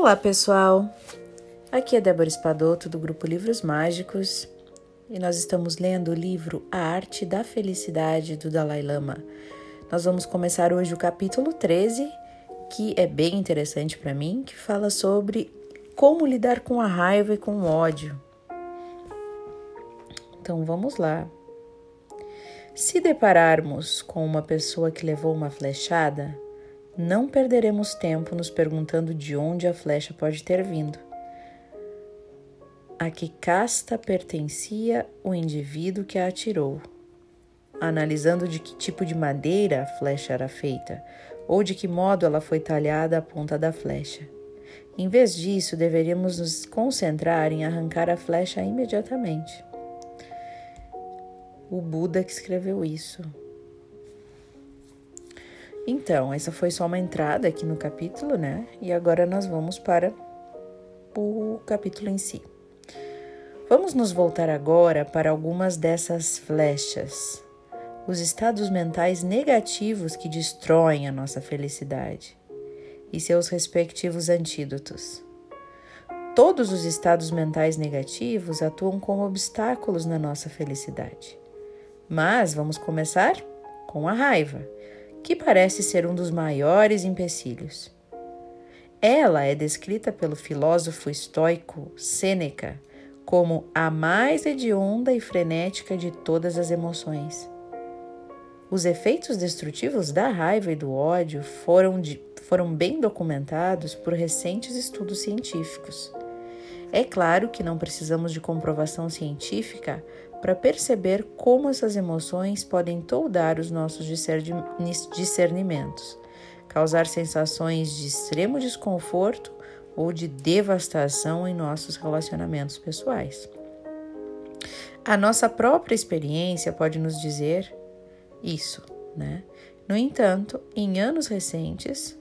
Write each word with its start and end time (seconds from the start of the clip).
Olá, 0.00 0.16
pessoal! 0.16 0.88
Aqui 1.70 1.94
é 1.94 2.00
Débora 2.00 2.26
Espadoto 2.26 2.88
do 2.88 2.98
grupo 2.98 3.26
Livros 3.26 3.60
Mágicos 3.60 4.48
e 5.10 5.18
nós 5.18 5.36
estamos 5.36 5.76
lendo 5.76 6.10
o 6.10 6.14
livro 6.14 6.66
A 6.72 6.78
Arte 6.78 7.26
da 7.26 7.44
Felicidade 7.44 8.34
do 8.34 8.50
Dalai 8.50 8.80
Lama. 8.80 9.22
Nós 9.92 10.06
vamos 10.06 10.24
começar 10.24 10.72
hoje 10.72 10.94
o 10.94 10.96
capítulo 10.96 11.52
13, 11.52 12.10
que 12.70 12.94
é 12.96 13.06
bem 13.06 13.36
interessante 13.36 13.98
para 13.98 14.14
mim, 14.14 14.42
que 14.42 14.56
fala 14.56 14.88
sobre 14.88 15.52
como 15.94 16.26
lidar 16.26 16.60
com 16.60 16.80
a 16.80 16.86
raiva 16.86 17.34
e 17.34 17.38
com 17.38 17.56
o 17.56 17.66
ódio. 17.66 18.18
Então 20.40 20.64
vamos 20.64 20.96
lá. 20.96 21.28
Se 22.74 23.00
depararmos 23.02 24.00
com 24.00 24.24
uma 24.24 24.40
pessoa 24.40 24.90
que 24.90 25.04
levou 25.04 25.34
uma 25.34 25.50
flechada, 25.50 26.34
não 27.00 27.26
perderemos 27.26 27.94
tempo 27.94 28.36
nos 28.36 28.50
perguntando 28.50 29.14
de 29.14 29.36
onde 29.36 29.66
a 29.66 29.74
flecha 29.74 30.12
pode 30.12 30.44
ter 30.44 30.62
vindo. 30.62 30.98
A 32.98 33.10
que 33.10 33.30
casta 33.40 33.96
pertencia 33.96 35.06
o 35.24 35.34
indivíduo 35.34 36.04
que 36.04 36.18
a 36.18 36.26
atirou? 36.26 36.80
Analisando 37.80 38.46
de 38.46 38.58
que 38.58 38.76
tipo 38.76 39.06
de 39.06 39.14
madeira 39.14 39.82
a 39.82 39.86
flecha 39.86 40.34
era 40.34 40.48
feita, 40.48 41.02
ou 41.48 41.64
de 41.64 41.74
que 41.74 41.88
modo 41.88 42.26
ela 42.26 42.40
foi 42.40 42.60
talhada 42.60 43.16
a 43.16 43.22
ponta 43.22 43.58
da 43.58 43.72
flecha. 43.72 44.28
Em 44.98 45.08
vez 45.08 45.34
disso, 45.34 45.76
deveríamos 45.78 46.38
nos 46.38 46.66
concentrar 46.66 47.50
em 47.52 47.64
arrancar 47.64 48.10
a 48.10 48.16
flecha 48.18 48.60
imediatamente. 48.60 49.64
O 51.70 51.80
Buda 51.80 52.22
que 52.22 52.30
escreveu 52.30 52.84
isso. 52.84 53.22
Então, 55.90 56.32
essa 56.32 56.52
foi 56.52 56.70
só 56.70 56.86
uma 56.86 57.00
entrada 57.00 57.48
aqui 57.48 57.66
no 57.66 57.74
capítulo, 57.74 58.38
né? 58.38 58.64
E 58.80 58.92
agora 58.92 59.26
nós 59.26 59.44
vamos 59.44 59.76
para 59.76 60.12
o 61.16 61.58
capítulo 61.66 62.08
em 62.08 62.16
si. 62.16 62.40
Vamos 63.68 63.92
nos 63.92 64.12
voltar 64.12 64.48
agora 64.48 65.04
para 65.04 65.30
algumas 65.30 65.76
dessas 65.76 66.38
flechas, 66.38 67.42
os 68.06 68.20
estados 68.20 68.70
mentais 68.70 69.24
negativos 69.24 70.14
que 70.14 70.28
destroem 70.28 71.08
a 71.08 71.12
nossa 71.12 71.40
felicidade 71.40 72.38
e 73.12 73.18
seus 73.18 73.48
respectivos 73.48 74.28
antídotos. 74.28 75.24
Todos 76.36 76.72
os 76.72 76.84
estados 76.84 77.32
mentais 77.32 77.76
negativos 77.76 78.62
atuam 78.62 79.00
como 79.00 79.26
obstáculos 79.26 80.06
na 80.06 80.20
nossa 80.20 80.48
felicidade. 80.48 81.36
Mas 82.08 82.54
vamos 82.54 82.78
começar 82.78 83.34
com 83.88 84.08
a 84.08 84.12
raiva 84.12 84.64
que 85.22 85.36
parece 85.36 85.82
ser 85.82 86.06
um 86.06 86.14
dos 86.14 86.30
maiores 86.30 87.04
empecilhos. 87.04 87.90
Ela 89.00 89.44
é 89.44 89.54
descrita 89.54 90.12
pelo 90.12 90.36
filósofo 90.36 91.08
estoico 91.08 91.90
Sêneca 91.96 92.78
como 93.24 93.70
a 93.74 93.90
mais 93.90 94.44
hedionda 94.44 95.12
e 95.12 95.20
frenética 95.20 95.96
de 95.96 96.10
todas 96.10 96.58
as 96.58 96.70
emoções. 96.70 97.48
Os 98.70 98.84
efeitos 98.84 99.36
destrutivos 99.36 100.12
da 100.12 100.28
raiva 100.28 100.72
e 100.72 100.76
do 100.76 100.92
ódio 100.92 101.42
foram, 101.42 102.00
de, 102.00 102.20
foram 102.42 102.74
bem 102.74 103.00
documentados 103.00 103.94
por 103.94 104.14
recentes 104.14 104.74
estudos 104.74 105.20
científicos. 105.20 106.12
É 106.92 107.04
claro 107.04 107.48
que 107.48 107.62
não 107.62 107.78
precisamos 107.78 108.32
de 108.32 108.40
comprovação 108.40 109.08
científica 109.08 110.04
para 110.40 110.54
perceber 110.54 111.24
como 111.36 111.68
essas 111.68 111.96
emoções 111.96 112.64
podem 112.64 113.00
toldar 113.00 113.58
os 113.58 113.70
nossos 113.70 114.06
discernimentos, 115.14 116.18
causar 116.68 117.06
sensações 117.06 117.96
de 117.96 118.06
extremo 118.06 118.58
desconforto 118.58 119.52
ou 119.96 120.12
de 120.12 120.26
devastação 120.28 121.46
em 121.46 121.54
nossos 121.54 121.96
relacionamentos 121.96 122.78
pessoais. 122.78 123.48
A 125.04 125.16
nossa 125.16 125.48
própria 125.48 125.94
experiência 125.94 126.72
pode 126.72 126.98
nos 126.98 127.20
dizer 127.20 127.74
isso, 128.42 128.82
né? 129.16 129.42
No 129.88 129.96
entanto, 129.96 130.60
em 130.76 131.00
anos 131.00 131.26
recentes, 131.26 132.16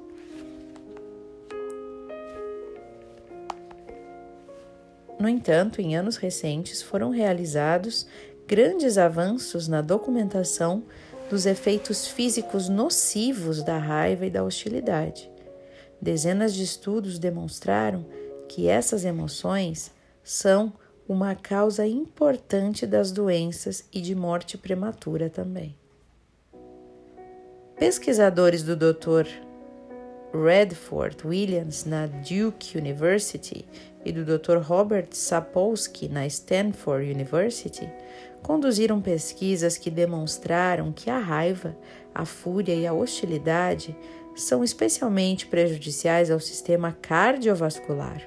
No 5.20 5.28
entanto, 5.28 5.82
em 5.82 5.98
anos 5.98 6.16
recentes 6.16 6.82
foram 6.82 7.10
realizados 7.10 8.08
grandes 8.48 8.98
avanços 8.98 9.68
na 9.68 9.82
documentação 9.82 10.84
dos 11.30 11.46
efeitos 11.46 12.08
físicos 12.08 12.70
nocivos 12.70 13.62
da 13.62 13.78
raiva 13.78 14.26
e 14.26 14.30
da 14.30 14.44
hostilidade. 14.44 15.30
Dezenas 16.02 16.54
de 16.54 16.64
estudos 16.64 17.20
demonstraram 17.20 18.06
que 18.48 18.68
essas 18.68 19.04
emoções 19.04 19.92
são 20.24 20.74
uma 21.08 21.36
causa 21.36 21.86
importante 21.86 22.88
das 22.88 23.12
doenças 23.12 23.84
e 23.92 24.00
de 24.00 24.16
morte 24.16 24.58
prematura 24.58 25.30
também. 25.30 25.76
Pesquisadores 27.78 28.64
do 28.64 28.76
Dr. 28.76 29.28
Redford 30.34 31.18
Williams 31.26 31.86
na 31.86 32.06
Duke 32.06 32.78
University 32.78 33.66
e 34.06 34.12
do 34.12 34.24
Dr. 34.24 34.58
Robert 34.58 35.08
Sapolsky 35.12 36.08
na 36.08 36.26
Stanford 36.28 37.12
University 37.12 37.90
conduziram 38.42 39.02
pesquisas 39.02 39.78
que 39.78 39.90
demonstraram 39.90 40.92
que 40.92 41.10
a 41.10 41.18
raiva, 41.18 41.76
a 42.14 42.26
fúria 42.26 42.74
e 42.74 42.88
a 42.88 42.94
hostilidade 42.94 43.96
são 44.36 44.64
especialmente 44.64 45.46
prejudiciais 45.48 46.32
ao 46.32 46.40
sistema 46.40 46.96
cardiovascular. 47.02 48.22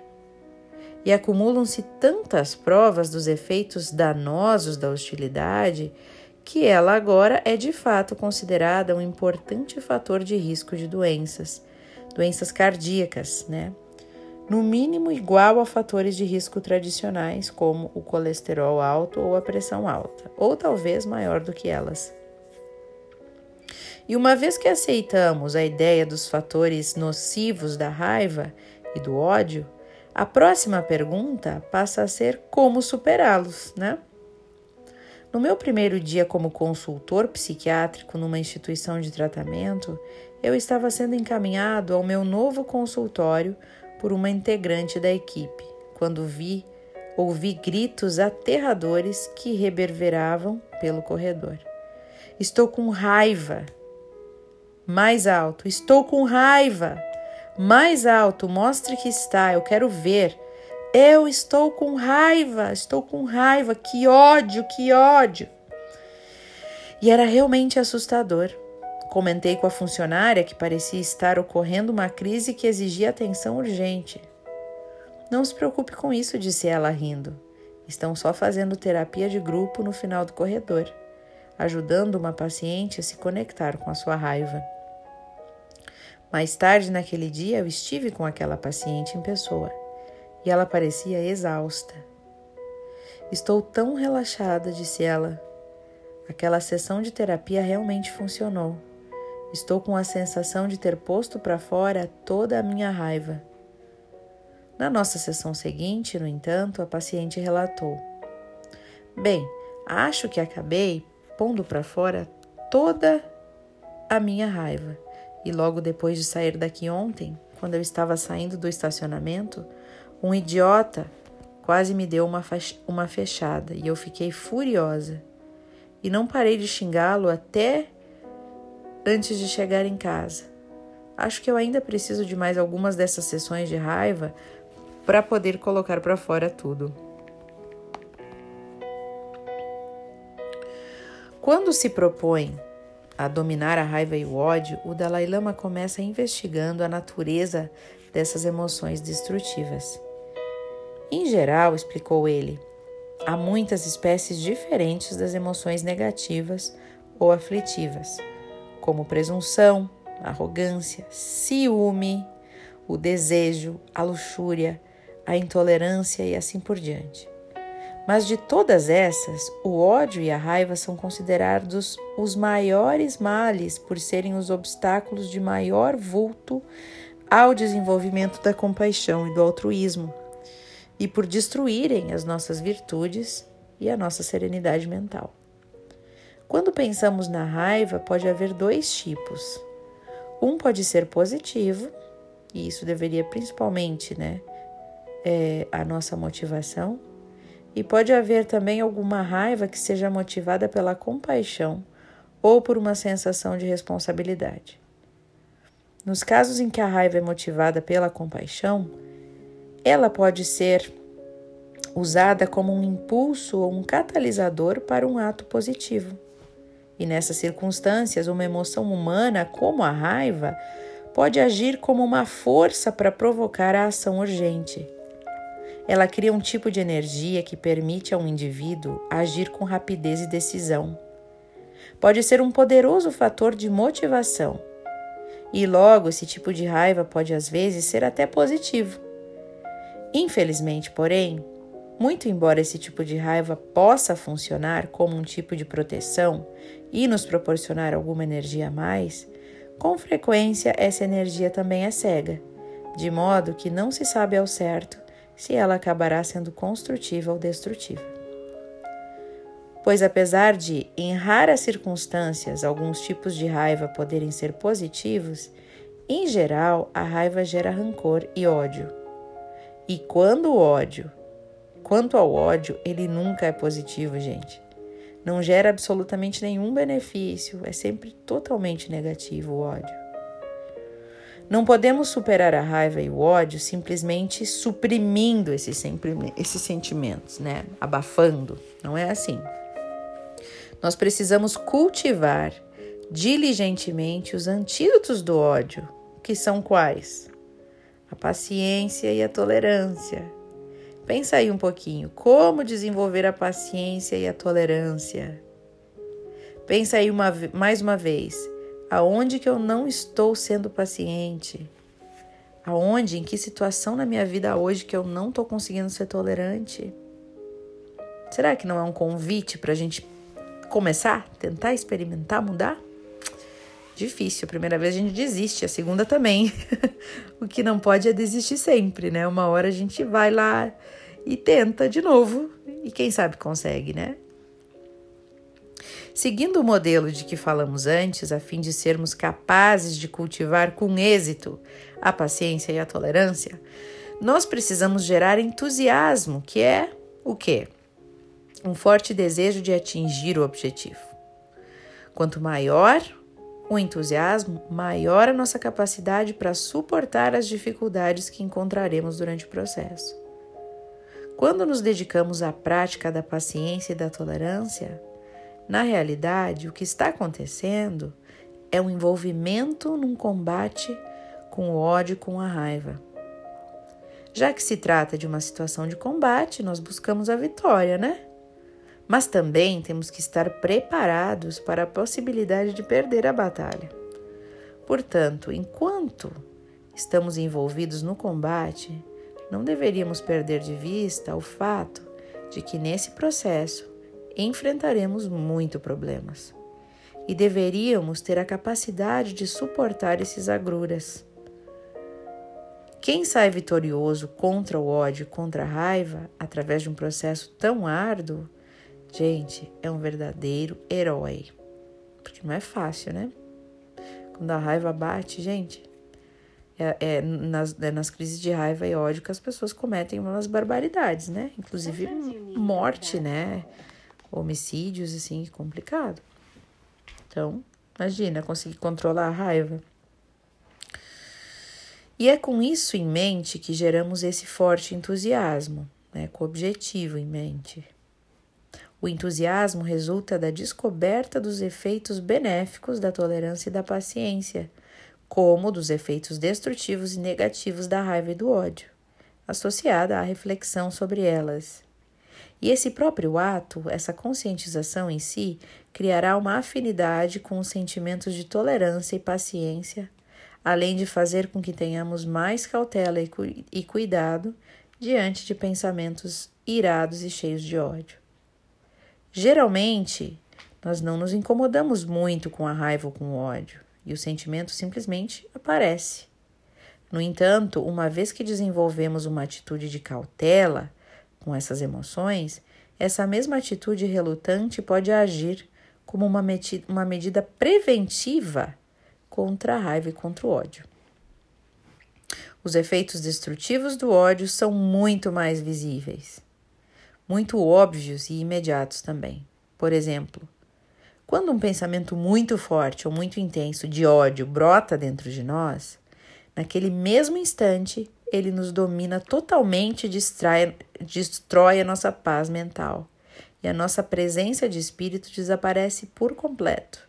E 1.04 1.12
acumulam-se 1.12 1.82
tantas 1.98 2.54
provas 2.54 3.10
dos 3.10 3.26
efeitos 3.26 3.90
danosos 3.90 4.76
da 4.76 4.90
hostilidade 4.90 5.92
que 6.44 6.64
ela 6.64 6.94
agora 6.94 7.40
é 7.44 7.56
de 7.56 7.72
fato 7.72 8.14
considerada 8.14 8.94
um 8.94 9.00
importante 9.00 9.80
fator 9.80 10.22
de 10.22 10.36
risco 10.36 10.76
de 10.76 10.86
doenças, 10.86 11.62
doenças 12.12 12.52
cardíacas, 12.52 13.46
né? 13.48 13.72
no 14.48 14.62
mínimo 14.62 15.10
igual 15.10 15.60
a 15.60 15.66
fatores 15.66 16.16
de 16.16 16.24
risco 16.24 16.60
tradicionais, 16.60 17.50
como 17.50 17.90
o 17.94 18.02
colesterol 18.02 18.80
alto 18.80 19.20
ou 19.20 19.36
a 19.36 19.40
pressão 19.40 19.88
alta, 19.88 20.30
ou 20.36 20.56
talvez 20.56 21.06
maior 21.06 21.40
do 21.40 21.52
que 21.52 21.68
elas. 21.68 22.14
E 24.08 24.16
uma 24.16 24.34
vez 24.34 24.58
que 24.58 24.68
aceitamos 24.68 25.54
a 25.54 25.64
ideia 25.64 26.04
dos 26.04 26.28
fatores 26.28 26.96
nocivos 26.96 27.76
da 27.76 27.88
raiva 27.88 28.52
e 28.94 29.00
do 29.00 29.16
ódio, 29.16 29.66
a 30.14 30.26
próxima 30.26 30.82
pergunta 30.82 31.64
passa 31.70 32.02
a 32.02 32.08
ser 32.08 32.42
como 32.50 32.82
superá-los, 32.82 33.72
né? 33.74 33.98
No 35.32 35.40
meu 35.40 35.56
primeiro 35.56 35.98
dia 35.98 36.26
como 36.26 36.50
consultor 36.50 37.28
psiquiátrico 37.28 38.18
numa 38.18 38.38
instituição 38.38 39.00
de 39.00 39.10
tratamento, 39.10 39.98
eu 40.42 40.54
estava 40.54 40.90
sendo 40.90 41.14
encaminhado 41.14 41.94
ao 41.94 42.02
meu 42.02 42.24
novo 42.24 42.64
consultório 42.64 43.56
por 44.00 44.12
uma 44.12 44.28
integrante 44.28 44.98
da 44.98 45.12
equipe, 45.12 45.64
quando 45.94 46.24
vi 46.24 46.64
ouvi 47.16 47.54
gritos 47.54 48.18
aterradores 48.18 49.30
que 49.36 49.54
reverberavam 49.54 50.60
pelo 50.80 51.02
corredor. 51.02 51.58
Estou 52.40 52.68
com 52.68 52.88
raiva. 52.88 53.64
Mais 54.86 55.26
alto. 55.26 55.68
Estou 55.68 56.04
com 56.04 56.24
raiva. 56.24 57.00
Mais 57.58 58.06
alto. 58.06 58.48
Mostre 58.48 58.96
que 58.96 59.08
está. 59.08 59.52
Eu 59.52 59.60
quero 59.60 59.88
ver. 59.88 60.36
Eu 60.94 61.28
estou 61.28 61.70
com 61.70 61.94
raiva. 61.94 62.72
Estou 62.72 63.02
com 63.02 63.24
raiva. 63.24 63.74
Que 63.74 64.08
ódio, 64.08 64.66
que 64.74 64.92
ódio. 64.92 65.48
E 67.00 67.10
era 67.10 67.24
realmente 67.24 67.78
assustador. 67.78 68.50
Comentei 69.12 69.56
com 69.56 69.66
a 69.66 69.70
funcionária 69.70 70.42
que 70.42 70.54
parecia 70.54 70.98
estar 70.98 71.38
ocorrendo 71.38 71.92
uma 71.92 72.08
crise 72.08 72.54
que 72.54 72.66
exigia 72.66 73.10
atenção 73.10 73.58
urgente. 73.58 74.18
Não 75.30 75.44
se 75.44 75.54
preocupe 75.54 75.92
com 75.92 76.14
isso, 76.14 76.38
disse 76.38 76.66
ela 76.66 76.88
rindo. 76.88 77.38
Estão 77.86 78.16
só 78.16 78.32
fazendo 78.32 78.74
terapia 78.74 79.28
de 79.28 79.38
grupo 79.38 79.82
no 79.82 79.92
final 79.92 80.24
do 80.24 80.32
corredor, 80.32 80.90
ajudando 81.58 82.14
uma 82.14 82.32
paciente 82.32 83.00
a 83.00 83.02
se 83.02 83.18
conectar 83.18 83.76
com 83.76 83.90
a 83.90 83.94
sua 83.94 84.16
raiva. 84.16 84.64
Mais 86.32 86.56
tarde 86.56 86.90
naquele 86.90 87.28
dia, 87.28 87.58
eu 87.58 87.66
estive 87.66 88.10
com 88.10 88.24
aquela 88.24 88.56
paciente 88.56 89.18
em 89.18 89.20
pessoa 89.20 89.70
e 90.42 90.50
ela 90.50 90.64
parecia 90.64 91.22
exausta. 91.22 91.92
Estou 93.30 93.60
tão 93.60 93.92
relaxada, 93.92 94.72
disse 94.72 95.04
ela. 95.04 95.38
Aquela 96.26 96.60
sessão 96.60 97.02
de 97.02 97.10
terapia 97.10 97.60
realmente 97.60 98.10
funcionou. 98.10 98.90
Estou 99.52 99.80
com 99.80 99.94
a 99.94 100.02
sensação 100.02 100.66
de 100.66 100.78
ter 100.78 100.96
posto 100.96 101.38
para 101.38 101.58
fora 101.58 102.10
toda 102.24 102.58
a 102.58 102.62
minha 102.62 102.90
raiva. 102.90 103.42
Na 104.78 104.88
nossa 104.88 105.18
sessão 105.18 105.52
seguinte, 105.52 106.18
no 106.18 106.26
entanto, 106.26 106.80
a 106.80 106.86
paciente 106.86 107.38
relatou: 107.38 108.00
Bem, 109.14 109.46
acho 109.86 110.28
que 110.28 110.40
acabei 110.40 111.04
pondo 111.36 111.62
para 111.62 111.82
fora 111.82 112.26
toda 112.70 113.22
a 114.08 114.18
minha 114.18 114.46
raiva. 114.46 114.96
E 115.44 115.52
logo 115.52 115.80
depois 115.80 116.16
de 116.16 116.24
sair 116.24 116.56
daqui 116.56 116.88
ontem, 116.88 117.38
quando 117.60 117.74
eu 117.74 117.80
estava 117.80 118.16
saindo 118.16 118.56
do 118.56 118.66
estacionamento, 118.66 119.66
um 120.22 120.34
idiota 120.34 121.06
quase 121.62 121.94
me 121.94 122.06
deu 122.06 122.24
uma, 122.24 122.42
uma 122.86 123.06
fechada 123.06 123.74
e 123.74 123.86
eu 123.86 123.94
fiquei 123.94 124.30
furiosa. 124.30 125.22
E 126.02 126.08
não 126.08 126.26
parei 126.26 126.56
de 126.56 126.66
xingá-lo 126.66 127.28
até 127.28 127.88
antes 129.04 129.38
de 129.38 129.48
chegar 129.48 129.84
em 129.84 129.96
casa. 129.96 130.44
Acho 131.16 131.42
que 131.42 131.50
eu 131.50 131.56
ainda 131.56 131.80
preciso 131.80 132.24
de 132.24 132.34
mais 132.34 132.56
algumas 132.56 132.96
dessas 132.96 133.24
sessões 133.24 133.68
de 133.68 133.76
raiva 133.76 134.34
para 135.04 135.22
poder 135.22 135.58
colocar 135.58 136.00
para 136.00 136.16
fora 136.16 136.48
tudo. 136.48 136.92
Quando 141.40 141.72
se 141.72 141.90
propõe 141.90 142.56
a 143.18 143.26
dominar 143.26 143.76
a 143.76 143.82
raiva 143.82 144.16
e 144.16 144.24
o 144.24 144.36
ódio, 144.36 144.78
o 144.84 144.94
Dalai 144.94 145.26
Lama 145.26 145.52
começa 145.52 146.00
investigando 146.00 146.84
a 146.84 146.88
natureza 146.88 147.70
dessas 148.12 148.44
emoções 148.44 149.00
destrutivas. 149.00 150.00
Em 151.10 151.26
geral, 151.26 151.74
explicou 151.74 152.28
ele, 152.28 152.60
há 153.26 153.36
muitas 153.36 153.86
espécies 153.86 154.40
diferentes 154.40 155.16
das 155.16 155.34
emoções 155.34 155.82
negativas 155.82 156.76
ou 157.18 157.30
aflitivas, 157.30 158.16
como 158.82 159.06
presunção, 159.06 159.88
arrogância, 160.22 161.06
ciúme, 161.08 162.26
o 162.86 162.98
desejo, 162.98 163.80
a 163.94 164.02
luxúria, 164.02 164.78
a 165.24 165.36
intolerância 165.36 166.24
e 166.24 166.36
assim 166.36 166.60
por 166.60 166.78
diante. 166.78 167.28
Mas 168.06 168.26
de 168.26 168.36
todas 168.36 168.90
essas, 168.90 169.40
o 169.64 169.78
ódio 169.78 170.20
e 170.20 170.30
a 170.30 170.36
raiva 170.36 170.74
são 170.74 170.96
considerados 170.96 171.96
os 172.18 172.34
maiores 172.34 173.18
males 173.18 173.78
por 173.78 173.98
serem 173.98 174.34
os 174.34 174.50
obstáculos 174.50 175.30
de 175.30 175.38
maior 175.38 175.96
vulto 175.96 176.60
ao 177.30 177.54
desenvolvimento 177.54 178.42
da 178.42 178.52
compaixão 178.52 179.28
e 179.28 179.34
do 179.34 179.40
altruísmo, 179.40 180.12
e 180.98 181.06
por 181.06 181.24
destruírem 181.24 182.12
as 182.12 182.24
nossas 182.24 182.60
virtudes 182.60 183.48
e 183.80 183.88
a 183.88 183.96
nossa 183.96 184.24
serenidade 184.24 184.88
mental. 184.88 185.32
Quando 186.52 186.70
pensamos 186.70 187.28
na 187.28 187.46
raiva, 187.46 187.98
pode 187.98 188.28
haver 188.28 188.52
dois 188.52 188.94
tipos. 188.94 189.58
Um 190.38 190.58
pode 190.58 190.84
ser 190.84 191.06
positivo, 191.06 191.88
e 192.52 192.68
isso 192.68 192.84
deveria 192.84 193.24
principalmente, 193.24 194.14
né, 194.20 194.38
é, 195.24 195.66
a 195.72 195.82
nossa 195.82 196.14
motivação 196.14 197.00
e 197.74 197.82
pode 197.82 198.12
haver 198.12 198.44
também 198.44 198.82
alguma 198.82 199.22
raiva 199.22 199.66
que 199.66 199.78
seja 199.78 200.10
motivada 200.10 200.68
pela 200.68 200.94
compaixão 200.94 201.82
ou 202.42 202.60
por 202.60 202.76
uma 202.76 202.94
sensação 202.94 203.56
de 203.56 203.64
responsabilidade. 203.64 204.78
Nos 206.04 206.22
casos 206.22 206.60
em 206.60 206.68
que 206.68 206.82
a 206.82 206.86
raiva 206.86 207.16
é 207.16 207.22
motivada 207.22 207.80
pela 207.80 208.10
compaixão, 208.10 208.90
ela 209.82 210.10
pode 210.10 210.44
ser 210.44 210.92
usada 211.94 212.46
como 212.46 212.74
um 212.74 212.84
impulso 212.84 213.58
ou 213.58 213.72
um 213.72 213.82
catalisador 213.82 214.82
para 214.82 215.08
um 215.08 215.16
ato 215.16 215.46
positivo. 215.46 216.14
E 217.02 217.06
nessas 217.06 217.36
circunstâncias, 217.36 218.28
uma 218.28 218.44
emoção 218.44 218.84
humana, 218.84 219.44
como 219.44 219.82
a 219.82 219.90
raiva, 219.90 220.56
pode 221.12 221.40
agir 221.40 221.78
como 221.78 222.04
uma 222.04 222.24
força 222.24 222.92
para 222.92 223.10
provocar 223.10 223.74
a 223.74 223.86
ação 223.86 224.20
urgente. 224.20 224.88
Ela 225.88 226.06
cria 226.06 226.32
um 226.32 226.38
tipo 226.38 226.70
de 226.70 226.78
energia 226.78 227.42
que 227.42 227.56
permite 227.56 228.14
a 228.14 228.18
um 228.18 228.28
indivíduo 228.28 229.04
agir 229.10 229.50
com 229.50 229.64
rapidez 229.64 230.20
e 230.20 230.28
decisão. 230.28 230.96
Pode 232.00 232.22
ser 232.22 232.40
um 232.40 232.52
poderoso 232.52 233.10
fator 233.10 233.52
de 233.52 233.68
motivação. 233.68 234.60
E 235.52 235.66
logo, 235.66 236.08
esse 236.08 236.24
tipo 236.24 236.52
de 236.52 236.66
raiva 236.66 237.04
pode 237.04 237.34
às 237.34 237.48
vezes 237.48 237.84
ser 237.84 238.04
até 238.04 238.28
positivo. 238.28 239.00
Infelizmente, 240.14 240.88
porém, 240.92 241.44
muito 241.98 242.28
embora 242.28 242.60
esse 242.60 242.78
tipo 242.78 243.04
de 243.04 243.16
raiva 243.16 243.54
possa 243.56 244.16
funcionar 244.16 244.86
como 244.88 245.16
um 245.16 245.22
tipo 245.22 245.54
de 245.56 245.64
proteção 245.64 246.46
e 246.92 247.08
nos 247.08 247.24
proporcionar 247.24 247.94
alguma 247.94 248.22
energia 248.22 248.68
a 248.68 248.70
mais, 248.70 249.26
com 249.78 249.96
frequência 249.96 250.74
essa 250.76 251.02
energia 251.02 251.50
também 251.50 251.84
é 251.84 251.90
cega, 251.90 252.40
de 252.96 253.10
modo 253.10 253.54
que 253.54 253.70
não 253.70 253.90
se 253.90 254.04
sabe 254.04 254.36
ao 254.36 254.46
certo 254.46 255.00
se 255.34 255.54
ela 255.54 255.74
acabará 255.74 256.22
sendo 256.22 256.52
construtiva 256.52 257.32
ou 257.32 257.38
destrutiva. 257.38 258.02
Pois, 259.82 260.02
apesar 260.02 260.56
de, 260.56 260.86
em 260.96 261.14
raras 261.14 261.60
circunstâncias, 261.60 262.62
alguns 262.62 263.00
tipos 263.00 263.34
de 263.34 263.46
raiva 263.46 263.88
poderem 263.88 264.30
ser 264.30 264.52
positivos, 264.52 265.50
em 266.08 266.28
geral 266.28 266.90
a 266.94 267.02
raiva 267.02 267.44
gera 267.44 267.70
rancor 267.70 268.28
e 268.36 268.46
ódio. 268.46 268.88
E 269.88 269.98
quando 269.98 270.52
o 270.52 270.58
ódio, 270.58 271.10
quanto 271.82 272.16
ao 272.16 272.32
ódio, 272.32 272.78
ele 272.84 273.08
nunca 273.08 273.46
é 273.46 273.52
positivo, 273.52 274.20
gente. 274.20 274.62
Não 275.24 275.42
gera 275.42 275.70
absolutamente 275.70 276.42
nenhum 276.42 276.72
benefício, 276.74 277.60
é 277.64 277.72
sempre 277.72 278.12
totalmente 278.26 278.90
negativo 278.90 279.52
o 279.52 279.60
ódio. 279.60 280.02
Não 281.48 281.64
podemos 281.64 282.08
superar 282.08 282.54
a 282.54 282.62
raiva 282.62 283.00
e 283.00 283.10
o 283.10 283.18
ódio 283.18 283.60
simplesmente 283.60 284.46
suprimindo 284.46 285.52
esses, 285.52 285.84
esses 286.36 286.62
sentimentos, 286.62 287.38
né? 287.38 287.64
Abafando. 287.80 288.58
Não 288.82 288.96
é 288.96 289.10
assim. 289.10 289.38
Nós 290.82 290.96
precisamos 290.96 291.56
cultivar 291.56 292.52
diligentemente 293.10 294.34
os 294.34 294.48
antídotos 294.48 295.22
do 295.22 295.38
ódio, 295.38 295.86
que 296.22 296.34
são 296.34 296.62
quais? 296.62 297.30
A 298.10 298.16
paciência 298.16 299.12
e 299.12 299.22
a 299.22 299.28
tolerância. 299.28 300.24
Pensa 301.12 301.36
aí 301.36 301.50
um 301.50 301.58
pouquinho, 301.58 302.08
como 302.14 302.64
desenvolver 302.64 303.26
a 303.26 303.34
paciência 303.34 304.16
e 304.16 304.26
a 304.26 304.32
tolerância? 304.32 305.42
Pensa 306.66 306.96
aí 306.96 307.10
uma, 307.10 307.30
mais 307.52 307.82
uma 307.82 307.98
vez, 307.98 308.34
Aonde 308.90 309.38
que 309.38 309.46
eu 309.46 309.58
não 309.58 309.86
estou 309.86 310.34
sendo 310.34 310.70
paciente? 310.70 311.68
Aonde, 312.64 313.18
em 313.18 313.22
que 313.22 313.36
situação 313.36 313.94
na 313.94 314.06
minha 314.06 314.24
vida 314.24 314.56
hoje 314.56 314.86
que 314.86 314.96
eu 314.96 315.04
não 315.04 315.28
estou 315.28 315.44
conseguindo 315.44 315.90
ser 315.90 316.06
tolerante? 316.06 316.90
Será 318.30 318.56
que 318.56 318.66
não 318.66 318.78
é 318.78 318.82
um 318.82 318.92
convite 318.92 319.58
para 319.58 319.72
a 319.72 319.74
gente 319.74 320.06
começar, 320.70 321.28
tentar 321.38 321.74
experimentar, 321.74 322.40
mudar? 322.40 322.80
Difícil. 323.94 324.46
A 324.46 324.48
primeira 324.48 324.78
vez 324.78 324.94
a 324.94 324.98
gente 324.98 325.12
desiste, 325.12 325.66
a 325.66 325.68
segunda 325.68 326.06
também. 326.06 326.50
o 327.38 327.46
que 327.46 327.62
não 327.62 327.78
pode 327.78 328.08
é 328.08 328.14
desistir 328.14 328.56
sempre, 328.56 329.10
né? 329.10 329.28
Uma 329.28 329.46
hora 329.48 329.68
a 329.68 329.70
gente 329.70 330.02
vai 330.04 330.30
lá 330.30 330.72
e 331.24 331.36
tenta 331.36 331.88
de 331.88 332.02
novo 332.02 332.50
e 332.82 332.90
quem 332.90 333.10
sabe 333.10 333.36
consegue, 333.36 333.94
né? 333.94 334.16
Seguindo 336.14 336.60
o 336.60 336.64
modelo 336.64 337.10
de 337.10 337.24
que 337.24 337.36
falamos 337.36 337.86
antes, 337.86 338.32
a 338.32 338.38
fim 338.38 338.60
de 338.60 338.72
sermos 338.72 339.14
capazes 339.14 339.96
de 339.96 340.08
cultivar 340.08 340.72
com 340.72 340.98
êxito 340.98 341.58
a 342.00 342.12
paciência 342.12 342.72
e 342.72 342.78
a 342.78 342.84
tolerância, 342.84 343.60
nós 344.20 344.44
precisamos 344.44 345.04
gerar 345.04 345.38
entusiasmo, 345.38 346.42
que 346.46 346.60
é 346.60 346.90
o 347.24 347.34
quê? 347.34 347.66
Um 348.64 348.74
forte 348.74 349.14
desejo 349.14 349.62
de 349.62 349.72
atingir 349.72 350.38
o 350.38 350.44
objetivo. 350.44 351.00
Quanto 352.14 352.40
maior 352.40 353.02
o 353.68 353.78
entusiasmo, 353.78 354.62
maior 354.70 355.30
a 355.30 355.32
nossa 355.32 355.58
capacidade 355.58 356.34
para 356.34 356.52
suportar 356.52 357.34
as 357.34 357.48
dificuldades 357.48 358.28
que 358.28 358.42
encontraremos 358.42 359.16
durante 359.16 359.46
o 359.46 359.48
processo. 359.48 360.21
Quando 361.36 361.66
nos 361.66 361.80
dedicamos 361.80 362.42
à 362.42 362.52
prática 362.52 363.10
da 363.10 363.22
paciência 363.22 363.92
e 363.92 363.96
da 363.96 364.08
tolerância, 364.08 365.02
na 365.68 365.82
realidade, 365.82 366.68
o 366.68 366.72
que 366.72 366.84
está 366.84 367.08
acontecendo 367.08 368.12
é 368.70 368.80
um 368.80 368.90
envolvimento 368.90 369.96
num 369.96 370.14
combate 370.14 370.96
com 371.50 371.70
o 371.70 371.76
ódio 371.76 372.16
com 372.16 372.40
a 372.40 372.46
raiva. 372.46 373.00
Já 374.32 374.52
que 374.52 374.62
se 374.62 374.76
trata 374.76 375.18
de 375.18 375.26
uma 375.26 375.40
situação 375.40 375.86
de 375.86 375.94
combate, 375.94 376.62
nós 376.62 376.80
buscamos 376.80 377.28
a 377.28 377.36
vitória, 377.36 377.98
né? 377.98 378.20
Mas 379.06 379.26
também 379.26 379.82
temos 379.82 380.10
que 380.10 380.20
estar 380.20 380.48
preparados 380.60 381.58
para 381.58 381.82
a 381.82 381.86
possibilidade 381.86 382.72
de 382.72 382.82
perder 382.82 383.26
a 383.26 383.32
batalha. 383.32 383.90
Portanto, 384.86 385.52
enquanto 385.52 386.32
estamos 386.94 387.36
envolvidos 387.36 388.02
no 388.02 388.16
combate, 388.16 389.04
não 389.52 389.62
deveríamos 389.62 390.18
perder 390.18 390.60
de 390.60 390.74
vista 390.74 391.36
o 391.36 391.40
fato 391.42 392.00
de 392.50 392.62
que 392.62 392.78
nesse 392.78 393.10
processo 393.10 393.86
enfrentaremos 394.34 395.28
muito 395.28 395.78
problemas 395.78 396.54
e 397.28 397.34
deveríamos 397.34 398.22
ter 398.22 398.38
a 398.38 398.46
capacidade 398.46 399.34
de 399.34 399.46
suportar 399.46 400.22
esses 400.22 400.48
agruras. 400.48 401.22
Quem 403.02 403.26
sai 403.26 403.50
vitorioso 403.50 404.26
contra 404.26 404.78
o 404.78 404.86
ódio, 404.86 405.26
contra 405.26 405.64
a 405.64 405.66
raiva, 405.66 406.30
através 406.38 406.80
de 406.80 406.88
um 406.88 406.94
processo 406.94 407.50
tão 407.58 407.86
árduo, 407.86 408.48
gente, 409.12 409.70
é 409.82 409.90
um 409.90 409.98
verdadeiro 409.98 410.78
herói. 410.88 411.48
Porque 412.22 412.40
não 412.42 412.54
é 412.54 412.60
fácil, 412.60 413.12
né? 413.12 413.30
Quando 414.34 414.50
a 414.50 414.56
raiva 414.56 414.94
bate, 414.94 415.42
gente, 415.42 415.82
é, 416.82 416.96
é 417.00 417.22
nas, 417.22 417.76
é 417.80 417.90
nas 417.90 418.10
crises 418.10 418.40
de 418.40 418.50
raiva 418.50 418.86
e 418.86 418.94
ódio 418.94 419.22
que 419.22 419.30
as 419.30 419.40
pessoas 419.40 419.72
cometem 419.72 420.18
umas 420.18 420.46
barbaridades, 420.46 421.28
né? 421.28 421.52
Inclusive 421.58 422.06
morte, 422.56 423.20
né? 423.20 423.64
Homicídios, 424.30 425.14
assim, 425.14 425.46
complicado. 425.46 426.20
Então, 427.28 427.62
imagina, 427.98 428.42
conseguir 428.42 428.76
controlar 428.76 429.28
a 429.28 429.30
raiva. 429.30 429.80
E 432.18 432.28
é 432.28 432.36
com 432.36 432.62
isso 432.62 432.96
em 432.96 433.06
mente 433.06 433.58
que 433.58 433.72
geramos 433.72 434.22
esse 434.22 434.46
forte 434.46 434.94
entusiasmo, 434.94 435.88
né, 436.14 436.28
com 436.32 436.44
o 436.44 436.46
objetivo 436.46 437.18
em 437.18 437.26
mente. 437.26 437.84
O 439.00 439.08
entusiasmo 439.08 439.82
resulta 439.82 440.38
da 440.38 440.50
descoberta 440.50 441.40
dos 441.40 441.60
efeitos 441.60 442.20
benéficos 442.20 443.00
da 443.00 443.10
tolerância 443.10 443.68
e 443.68 443.72
da 443.72 443.82
paciência, 443.82 444.70
como 445.32 445.72
dos 445.72 445.88
efeitos 445.88 446.36
destrutivos 446.36 447.14
e 447.14 447.18
negativos 447.18 447.86
da 447.86 448.02
raiva 448.02 448.32
e 448.32 448.34
do 448.34 448.50
ódio, 448.50 448.90
associada 449.48 450.18
à 450.18 450.20
reflexão 450.20 450.90
sobre 450.90 451.22
elas. 451.22 451.82
E 452.60 452.68
esse 452.68 452.90
próprio 452.90 453.38
ato, 453.38 453.82
essa 453.88 454.12
conscientização 454.12 455.10
em 455.10 455.18
si, 455.18 455.58
criará 455.90 456.36
uma 456.36 456.58
afinidade 456.58 457.40
com 457.40 457.58
os 457.58 457.68
sentimentos 457.68 458.34
de 458.34 458.44
tolerância 458.44 459.16
e 459.16 459.18
paciência, 459.18 460.10
além 460.62 460.94
de 460.94 461.06
fazer 461.06 461.46
com 461.46 461.62
que 461.62 461.72
tenhamos 461.72 462.26
mais 462.26 462.66
cautela 462.66 463.18
e, 463.18 463.26
cu 463.26 463.44
e 463.72 463.82
cuidado 463.82 464.54
diante 465.00 465.46
de 465.46 465.54
pensamentos 465.54 466.50
irados 466.66 467.22
e 467.22 467.30
cheios 467.30 467.62
de 467.62 467.78
ódio. 467.78 468.18
Geralmente, 469.32 470.38
nós 470.84 471.00
não 471.00 471.16
nos 471.16 471.32
incomodamos 471.32 472.04
muito 472.04 472.50
com 472.50 472.66
a 472.66 472.72
raiva 472.74 473.06
ou 473.06 473.12
com 473.14 473.24
o 473.32 473.36
ódio, 473.36 473.80
e 474.04 474.12
o 474.12 474.16
sentimento 474.16 474.70
simplesmente 474.70 475.46
aparece. 475.54 476.26
No 477.10 477.20
entanto, 477.20 477.82
uma 477.82 478.08
vez 478.08 478.32
que 478.32 478.42
desenvolvemos 478.42 479.26
uma 479.26 479.42
atitude 479.42 479.88
de 479.88 479.98
cautela 479.98 480.90
com 481.40 481.54
essas 481.54 481.82
emoções, 481.82 482.62
essa 482.98 483.26
mesma 483.26 483.56
atitude 483.56 484.06
relutante 484.06 484.80
pode 484.80 485.10
agir 485.10 485.68
como 486.06 486.26
uma, 486.26 486.44
uma 486.88 487.04
medida 487.04 487.42
preventiva 487.42 488.74
contra 489.28 489.76
a 489.76 489.78
raiva 489.78 490.08
e 490.08 490.12
contra 490.12 490.46
o 490.46 490.50
ódio. 490.50 490.84
Os 492.64 492.74
efeitos 492.74 493.20
destrutivos 493.20 493.96
do 493.96 494.10
ódio 494.10 494.48
são 494.48 494.70
muito 494.70 495.32
mais 495.32 495.60
visíveis 495.60 496.42
muito 497.32 497.58
óbvios 497.58 498.28
e 498.28 498.34
imediatos 498.34 499.00
também. 499.00 499.46
Por 499.78 499.90
exemplo, 499.90 500.46
quando 501.26 501.50
um 501.50 501.58
pensamento 501.58 502.14
muito 502.14 502.58
forte 502.58 503.08
ou 503.08 503.14
muito 503.14 503.40
intenso 503.40 503.88
de 503.88 504.04
ódio 504.04 504.46
brota 504.46 504.98
dentro 504.98 505.30
de 505.30 505.42
nós, 505.42 505.98
naquele 506.54 506.90
mesmo 506.90 507.36
instante 507.36 508.10
ele 508.32 508.50
nos 508.50 508.72
domina 508.72 509.20
totalmente 509.20 510.06
e 510.06 511.04
destrói 511.04 511.80
a 511.80 511.84
nossa 511.84 512.10
paz 512.10 512.48
mental 512.48 513.08
e 513.62 513.68
a 513.68 513.72
nossa 513.72 514.02
presença 514.02 514.68
de 514.68 514.78
espírito 514.78 515.30
desaparece 515.30 516.06
por 516.06 516.34
completo. 516.34 517.06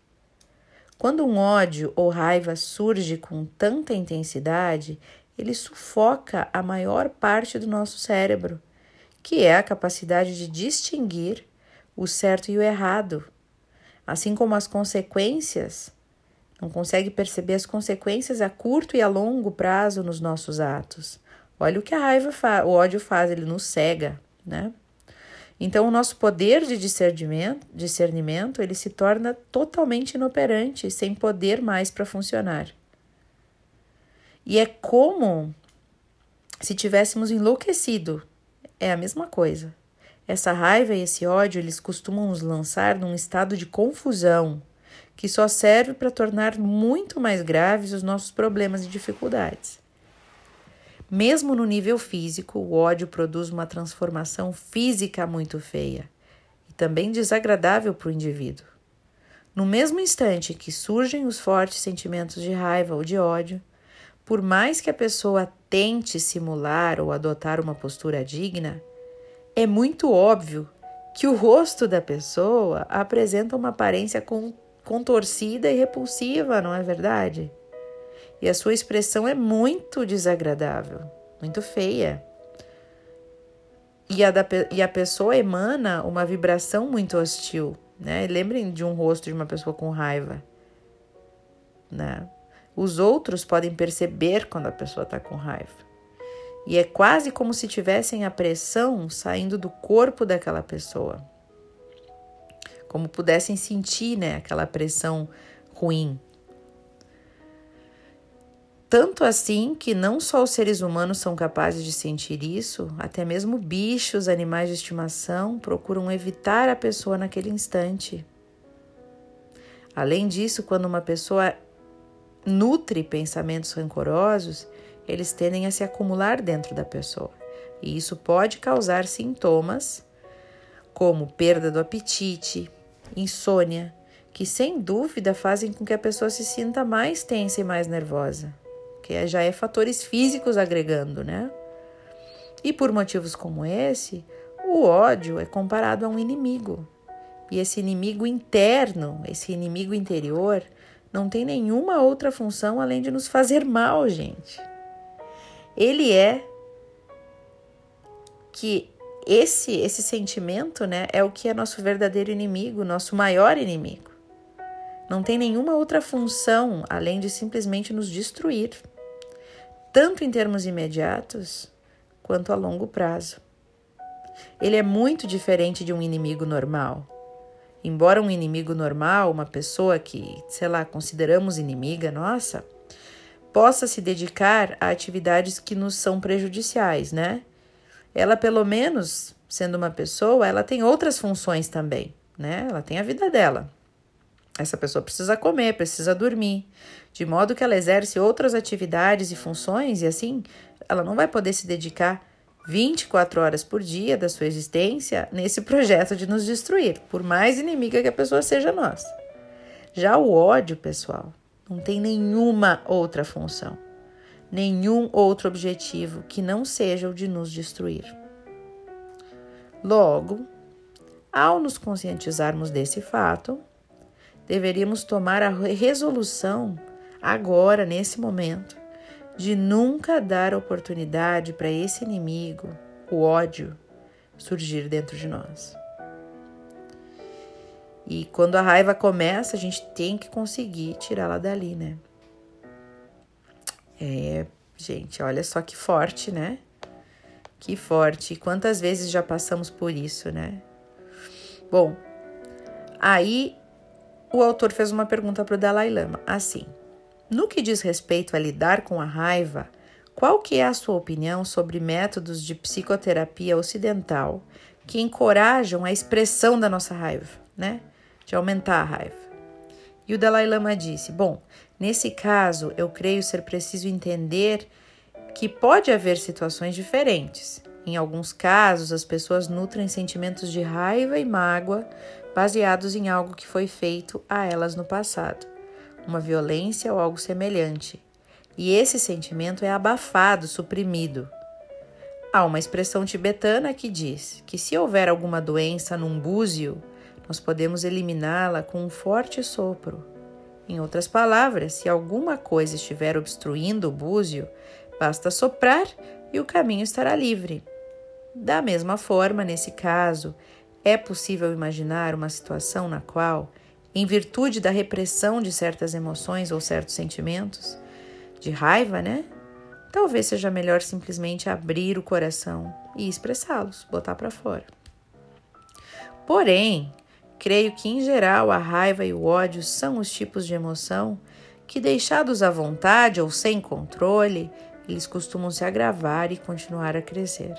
Quando 0.97 1.25
um 1.25 1.37
ódio 1.37 1.91
ou 1.95 2.09
raiva 2.09 2.55
surge 2.55 3.17
com 3.17 3.45
tanta 3.45 3.93
intensidade, 3.93 4.99
ele 5.37 5.53
sufoca 5.53 6.47
a 6.53 6.61
maior 6.61 7.09
parte 7.09 7.57
do 7.57 7.67
nosso 7.67 7.97
cérebro 7.97 8.61
que 9.23 9.41
é 9.41 9.55
a 9.55 9.63
capacidade 9.63 10.37
de 10.37 10.47
distinguir 10.47 11.45
o 11.95 12.05
certo 12.05 12.51
e 12.51 12.57
o 12.57 12.61
errado, 12.61 13.23
assim 14.05 14.35
como 14.35 14.55
as 14.55 14.67
consequências. 14.67 15.91
Não 16.61 16.69
consegue 16.69 17.09
perceber 17.09 17.55
as 17.55 17.65
consequências 17.65 18.41
a 18.41 18.49
curto 18.49 18.95
e 18.95 19.01
a 19.01 19.07
longo 19.07 19.51
prazo 19.51 20.03
nos 20.03 20.19
nossos 20.19 20.59
atos. 20.59 21.19
Olha 21.59 21.79
o 21.79 21.83
que 21.83 21.95
a 21.95 21.99
raiva 21.99 22.31
faz, 22.31 22.65
o 22.65 22.69
ódio 22.69 22.99
faz, 22.99 23.31
ele 23.31 23.45
nos 23.45 23.63
cega, 23.63 24.19
né? 24.45 24.73
Então, 25.59 25.87
o 25.87 25.91
nosso 25.91 26.17
poder 26.17 26.65
de 26.65 26.77
discernimento, 26.77 27.65
discernimento 27.73 28.61
ele 28.61 28.73
se 28.73 28.89
torna 28.89 29.33
totalmente 29.33 30.15
inoperante, 30.15 30.89
sem 30.89 31.13
poder 31.13 31.61
mais 31.61 31.89
para 31.89 32.05
funcionar. 32.05 32.67
E 34.45 34.59
é 34.59 34.65
como 34.65 35.53
se 36.59 36.75
tivéssemos 36.75 37.31
enlouquecido 37.31 38.21
é 38.79 38.91
a 38.91 38.97
mesma 38.97 39.27
coisa. 39.27 39.73
Essa 40.27 40.53
raiva 40.53 40.93
e 40.93 41.01
esse 41.01 41.25
ódio 41.25 41.59
eles 41.59 41.79
costumam 41.79 42.29
nos 42.29 42.41
lançar 42.41 42.97
num 42.97 43.13
estado 43.13 43.57
de 43.57 43.65
confusão 43.65 44.61
que 45.15 45.27
só 45.27 45.47
serve 45.47 45.93
para 45.93 46.09
tornar 46.09 46.57
muito 46.57 47.19
mais 47.19 47.41
graves 47.41 47.93
os 47.93 48.03
nossos 48.03 48.31
problemas 48.31 48.83
e 48.85 48.87
dificuldades. 48.87 49.79
Mesmo 51.09 51.53
no 51.55 51.65
nível 51.65 51.97
físico, 51.99 52.57
o 52.57 52.73
ódio 52.73 53.07
produz 53.07 53.49
uma 53.49 53.65
transformação 53.65 54.51
física 54.51 55.27
muito 55.27 55.59
feia 55.59 56.09
e 56.69 56.73
também 56.73 57.11
desagradável 57.11 57.93
para 57.93 58.07
o 58.07 58.11
indivíduo. 58.11 58.65
No 59.53 59.65
mesmo 59.65 59.99
instante 59.99 60.55
que 60.55 60.71
surgem 60.71 61.27
os 61.27 61.39
fortes 61.39 61.79
sentimentos 61.79 62.41
de 62.41 62.51
raiva 62.51 62.95
ou 62.95 63.03
de 63.03 63.17
ódio, 63.17 63.61
por 64.25 64.41
mais 64.41 64.81
que 64.81 64.89
a 64.89 64.93
pessoa 64.93 65.51
tente 65.69 66.19
simular 66.19 66.99
ou 66.99 67.11
adotar 67.11 67.59
uma 67.59 67.75
postura 67.75 68.25
digna, 68.25 68.81
é 69.55 69.67
muito 69.67 70.11
óbvio 70.11 70.69
que 71.13 71.27
o 71.27 71.35
rosto 71.35 71.87
da 71.87 72.01
pessoa 72.01 72.87
apresenta 72.89 73.55
uma 73.55 73.69
aparência 73.69 74.23
contorcida 74.83 75.71
e 75.71 75.77
repulsiva, 75.77 76.61
não 76.61 76.73
é 76.73 76.81
verdade? 76.81 77.51
E 78.41 78.49
a 78.49 78.53
sua 78.53 78.73
expressão 78.73 79.27
é 79.27 79.35
muito 79.35 80.05
desagradável, 80.05 81.01
muito 81.39 81.61
feia. 81.61 82.23
E 84.09 84.23
a, 84.23 84.31
da, 84.31 84.45
e 84.71 84.81
a 84.81 84.87
pessoa 84.87 85.37
emana 85.37 86.03
uma 86.03 86.25
vibração 86.25 86.89
muito 86.89 87.17
hostil, 87.17 87.77
né? 87.99 88.27
Lembrem 88.27 88.71
de 88.71 88.83
um 88.83 88.93
rosto 88.93 89.25
de 89.25 89.33
uma 89.33 89.45
pessoa 89.45 89.73
com 89.73 89.89
raiva, 89.91 90.43
né? 91.89 92.27
Os 92.75 92.97
outros 92.97 93.45
podem 93.45 93.73
perceber 93.73 94.47
quando 94.47 94.65
a 94.65 94.71
pessoa 94.71 95.03
está 95.03 95.19
com 95.19 95.35
raiva. 95.35 95.92
E 96.65 96.77
é 96.77 96.83
quase 96.83 97.31
como 97.31 97.53
se 97.53 97.67
tivessem 97.67 98.25
a 98.25 98.31
pressão 98.31 99.09
saindo 99.09 99.57
do 99.57 99.69
corpo 99.69 100.25
daquela 100.25 100.63
pessoa. 100.63 101.23
Como 102.87 103.09
pudessem 103.09 103.55
sentir 103.55 104.17
né, 104.17 104.37
aquela 104.37 104.65
pressão 104.65 105.27
ruim. 105.73 106.19
Tanto 108.89 109.23
assim 109.23 109.73
que 109.73 109.95
não 109.95 110.19
só 110.19 110.43
os 110.43 110.51
seres 110.51 110.81
humanos 110.81 111.17
são 111.17 111.35
capazes 111.35 111.83
de 111.83 111.91
sentir 111.91 112.43
isso, 112.43 112.93
até 112.99 113.25
mesmo 113.25 113.57
bichos, 113.57 114.27
animais 114.27 114.69
de 114.69 114.75
estimação 114.75 115.57
procuram 115.57 116.11
evitar 116.11 116.69
a 116.69 116.75
pessoa 116.75 117.17
naquele 117.17 117.49
instante. 117.49 118.23
Além 119.95 120.27
disso, 120.27 120.61
quando 120.61 120.85
uma 120.85 121.01
pessoa 121.01 121.55
nutre 122.45 123.03
pensamentos 123.03 123.71
rancorosos, 123.71 124.67
eles 125.07 125.33
tendem 125.33 125.65
a 125.65 125.71
se 125.71 125.83
acumular 125.83 126.41
dentro 126.41 126.73
da 126.73 126.85
pessoa. 126.85 127.31
E 127.81 127.97
isso 127.97 128.15
pode 128.15 128.59
causar 128.59 129.05
sintomas 129.05 130.05
como 130.93 131.27
perda 131.27 131.69
do 131.69 131.79
apetite, 131.79 132.71
insônia, 133.15 133.93
que 134.31 134.45
sem 134.45 134.79
dúvida 134.79 135.33
fazem 135.33 135.71
com 135.71 135.85
que 135.85 135.93
a 135.93 135.97
pessoa 135.97 136.29
se 136.29 136.43
sinta 136.43 136.83
mais 136.83 137.23
tensa 137.23 137.61
e 137.61 137.63
mais 137.63 137.87
nervosa, 137.87 138.53
que 139.01 139.27
já 139.27 139.41
é 139.41 139.51
fatores 139.51 140.03
físicos 140.03 140.57
agregando, 140.57 141.23
né? 141.23 141.51
E 142.63 142.71
por 142.71 142.91
motivos 142.91 143.35
como 143.35 143.65
esse, 143.65 144.23
o 144.65 144.83
ódio 144.85 145.39
é 145.39 145.45
comparado 145.45 146.05
a 146.05 146.09
um 146.09 146.17
inimigo. 146.17 146.87
E 147.51 147.59
esse 147.59 147.79
inimigo 147.79 148.25
interno, 148.25 149.21
esse 149.27 149.51
inimigo 149.51 149.93
interior, 149.93 150.63
não 151.11 151.29
tem 151.29 151.45
nenhuma 151.45 152.01
outra 152.01 152.31
função 152.31 152.81
além 152.81 153.01
de 153.01 153.11
nos 153.11 153.27
fazer 153.27 153.63
mal, 153.63 154.07
gente. 154.07 154.59
Ele 155.75 156.11
é 156.11 156.47
que 158.51 158.89
esse 159.25 159.71
esse 159.79 160.03
sentimento, 160.03 160.85
né, 160.85 161.07
é 161.11 161.23
o 161.23 161.31
que 161.31 161.47
é 161.47 161.53
nosso 161.53 161.81
verdadeiro 161.81 162.31
inimigo, 162.31 162.83
nosso 162.83 163.15
maior 163.15 163.57
inimigo. 163.57 164.11
Não 165.09 165.21
tem 165.21 165.37
nenhuma 165.37 165.75
outra 165.75 166.01
função 166.01 166.83
além 166.89 167.19
de 167.19 167.29
simplesmente 167.29 167.93
nos 167.93 168.09
destruir, 168.09 168.71
tanto 169.91 170.23
em 170.23 170.31
termos 170.31 170.65
imediatos 170.65 171.71
quanto 172.21 172.51
a 172.51 172.55
longo 172.55 172.87
prazo. 172.87 173.41
Ele 174.61 174.75
é 174.75 174.83
muito 174.83 175.27
diferente 175.27 175.83
de 175.83 175.93
um 175.93 176.01
inimigo 176.01 176.45
normal. 176.45 177.07
Embora 177.83 178.21
um 178.21 178.29
inimigo 178.29 178.73
normal, 178.73 179.29
uma 179.29 179.45
pessoa 179.45 179.99
que, 179.99 180.41
sei 180.47 180.69
lá, 180.69 180.85
consideramos 180.85 181.57
inimiga 181.57 182.11
nossa, 182.11 182.65
possa 183.53 183.85
se 183.87 184.01
dedicar 184.01 184.75
a 184.81 184.89
atividades 184.89 185.59
que 185.59 185.75
nos 185.75 185.95
são 185.95 186.19
prejudiciais, 186.19 187.11
né? 187.11 187.43
Ela, 188.13 188.35
pelo 188.35 188.65
menos, 188.65 189.35
sendo 189.47 189.75
uma 189.75 189.91
pessoa, 189.91 190.47
ela 190.47 190.63
tem 190.63 190.83
outras 190.83 191.19
funções 191.19 191.67
também, 191.67 192.13
né? 192.37 192.67
Ela 192.69 192.81
tem 192.81 192.97
a 192.99 193.03
vida 193.03 193.29
dela. 193.29 193.71
Essa 194.57 194.75
pessoa 194.75 195.01
precisa 195.01 195.37
comer, 195.37 195.73
precisa 195.73 196.13
dormir, 196.13 196.67
de 197.11 197.25
modo 197.25 197.55
que 197.55 197.63
ela 197.63 197.75
exerce 197.75 198.19
outras 198.19 198.53
atividades 198.53 199.31
e 199.31 199.35
funções 199.35 200.01
e 200.01 200.07
assim 200.07 200.43
ela 200.87 201.03
não 201.03 201.15
vai 201.15 201.27
poder 201.27 201.53
se 201.53 201.65
dedicar 201.65 202.23
24 202.67 203.41
horas 203.41 203.63
por 203.63 203.81
dia 203.81 204.17
da 204.17 204.29
sua 204.29 204.45
existência 204.45 205.27
nesse 205.31 205.61
projeto 205.63 206.15
de 206.15 206.27
nos 206.27 206.45
destruir, 206.45 206.99
por 207.09 207.23
mais 207.23 207.59
inimiga 207.59 208.01
que 208.01 208.07
a 208.07 208.11
pessoa 208.11 208.41
seja 208.41 208.71
nossa. 208.71 209.07
Já 209.93 210.17
o 210.17 210.31
ódio, 210.31 210.75
pessoal, 210.75 211.33
não 211.69 211.79
tem 211.79 211.99
nenhuma 211.99 212.81
outra 212.85 213.23
função, 213.23 213.77
nenhum 214.51 215.09
outro 215.11 215.47
objetivo 215.47 216.23
que 216.23 216.41
não 216.41 216.65
seja 216.65 217.09
o 217.09 217.13
de 217.13 217.27
nos 217.27 217.51
destruir. 217.51 218.05
Logo, 219.83 220.45
ao 221.31 221.59
nos 221.59 221.77
conscientizarmos 221.77 222.69
desse 222.69 223.01
fato, 223.01 223.59
deveríamos 224.47 225.03
tomar 225.03 225.41
a 225.41 225.49
resolução 225.49 226.77
agora, 227.21 227.85
nesse 227.85 228.19
momento, 228.19 228.77
de 229.35 229.55
nunca 229.55 230.21
dar 230.21 230.53
oportunidade 230.53 231.53
para 231.53 231.71
esse 231.71 232.03
inimigo, 232.03 232.69
o 233.09 233.21
ódio, 233.21 233.77
surgir 234.37 234.87
dentro 234.87 235.17
de 235.17 235.27
nós. 235.27 235.75
E 238.05 238.25
quando 238.25 238.55
a 238.55 238.61
raiva 238.61 238.93
começa, 238.93 239.55
a 239.55 239.59
gente 239.59 239.85
tem 239.93 240.17
que 240.17 240.29
conseguir 240.29 240.95
tirá-la 240.95 241.37
dali, 241.37 241.75
né? 241.75 241.97
É, 243.99 244.45
gente, 244.75 245.23
olha 245.23 245.43
só 245.43 245.61
que 245.61 245.75
forte, 245.75 246.31
né? 246.31 246.59
Que 247.59 247.75
forte. 247.75 248.35
Quantas 248.35 248.81
vezes 248.81 249.09
já 249.09 249.23
passamos 249.23 249.69
por 249.69 249.91
isso, 249.91 250.31
né? 250.31 250.61
Bom, 251.71 251.95
aí 252.99 253.55
o 254.33 254.43
autor 254.43 254.73
fez 254.73 254.91
uma 254.91 255.05
pergunta 255.05 255.45
para 255.45 255.55
o 255.55 255.57
Dalai 255.57 255.89
Lama, 255.89 256.19
assim: 256.27 256.65
No 257.29 257.47
que 257.47 257.61
diz 257.61 257.81
respeito 257.81 258.35
a 258.35 258.39
lidar 258.39 258.81
com 258.81 258.99
a 258.99 259.05
raiva, 259.05 259.69
qual 260.13 260.39
que 260.39 260.57
é 260.57 260.65
a 260.65 260.73
sua 260.73 260.95
opinião 260.95 261.45
sobre 261.45 261.79
métodos 261.79 262.43
de 262.43 262.53
psicoterapia 262.53 263.57
ocidental 263.57 264.43
que 264.85 264.99
encorajam 264.99 265.85
a 265.85 265.91
expressão 265.91 266.59
da 266.59 266.67
nossa 266.67 266.93
raiva, 266.93 267.39
né? 267.55 267.79
De 268.25 268.35
aumentar 268.35 268.81
a 268.81 268.83
raiva. 268.83 269.15
E 270.07 270.13
o 270.13 270.17
Dalai 270.17 270.45
Lama 270.45 270.75
disse: 270.75 271.11
Bom, 271.11 271.41
nesse 271.79 272.11
caso, 272.11 272.73
eu 272.77 272.89
creio 272.89 273.23
ser 273.23 273.43
preciso 273.43 273.87
entender 273.87 274.67
que 275.33 275.49
pode 275.49 275.91
haver 275.91 276.17
situações 276.17 276.75
diferentes. 276.75 277.61
Em 277.85 277.97
alguns 277.97 278.31
casos, 278.31 278.93
as 278.93 279.03
pessoas 279.03 279.47
nutrem 279.47 279.87
sentimentos 279.87 280.51
de 280.51 280.61
raiva 280.61 281.19
e 281.19 281.25
mágoa 281.25 281.87
baseados 282.33 282.95
em 282.95 283.09
algo 283.09 283.35
que 283.35 283.45
foi 283.45 283.67
feito 283.67 284.23
a 284.27 284.45
elas 284.45 284.75
no 284.75 284.83
passado, 284.83 285.45
uma 286.07 286.19
violência 286.19 286.91
ou 286.93 286.99
algo 286.99 287.17
semelhante. 287.17 288.01
E 288.57 288.73
esse 288.73 288.99
sentimento 288.99 289.65
é 289.65 289.69
abafado, 289.69 290.47
suprimido. 290.47 291.29
Há 292.31 292.45
uma 292.45 292.59
expressão 292.59 293.05
tibetana 293.05 293.73
que 293.73 293.89
diz 293.89 294.43
que 294.45 294.57
se 294.57 294.77
houver 294.77 295.09
alguma 295.09 295.41
doença 295.41 295.97
num 295.97 296.19
búzio, 296.19 296.81
nós 297.27 297.39
podemos 297.39 297.83
eliminá-la 297.83 298.61
com 298.61 298.83
um 298.83 298.89
forte 298.89 299.43
sopro. 299.43 300.03
Em 300.67 300.79
outras 300.79 301.07
palavras, 301.07 301.73
se 301.73 301.89
alguma 301.89 302.37
coisa 302.37 302.75
estiver 302.75 303.17
obstruindo 303.17 303.89
o 303.89 303.91
búzio, 303.91 304.47
basta 304.99 305.29
soprar 305.29 305.87
e 306.31 306.39
o 306.39 306.45
caminho 306.45 306.83
estará 306.83 307.15
livre. 307.15 307.63
Da 308.33 308.61
mesma 308.61 308.97
forma, 308.97 309.43
nesse 309.43 309.71
caso, 309.71 310.33
é 310.83 310.97
possível 310.97 311.53
imaginar 311.53 312.15
uma 312.15 312.29
situação 312.29 312.87
na 312.87 312.99
qual, 312.99 313.51
em 313.93 314.05
virtude 314.05 314.59
da 314.59 314.69
repressão 314.69 315.41
de 315.41 315.51
certas 315.51 315.93
emoções 315.93 316.51
ou 316.51 316.59
certos 316.59 316.95
sentimentos, 316.95 317.77
de 318.39 318.49
raiva, 318.49 319.01
né? 319.01 319.23
Talvez 319.91 320.25
seja 320.25 320.49
melhor 320.49 320.81
simplesmente 320.81 321.49
abrir 321.49 321.97
o 321.97 322.03
coração 322.03 322.73
e 322.97 323.07
expressá-los, 323.07 323.85
botar 323.91 324.15
para 324.15 324.31
fora. 324.31 324.65
Porém, 326.25 326.91
creio 327.43 327.73
que 327.73 327.89
em 327.89 327.99
geral 327.99 328.49
a 328.49 328.57
raiva 328.57 329.03
e 329.03 329.13
o 329.13 329.25
ódio 329.25 329.61
são 329.61 329.97
os 329.97 330.09
tipos 330.09 330.47
de 330.47 330.53
emoção 330.53 331.19
que, 331.67 331.77
deixados 331.77 332.41
à 332.41 332.49
vontade 332.49 333.19
ou 333.19 333.29
sem 333.29 333.59
controle, 333.59 334.49
eles 334.87 335.05
costumam 335.05 335.51
se 335.51 335.65
agravar 335.65 336.31
e 336.31 336.37
continuar 336.37 336.95
a 336.95 337.01
crescer. 337.01 337.53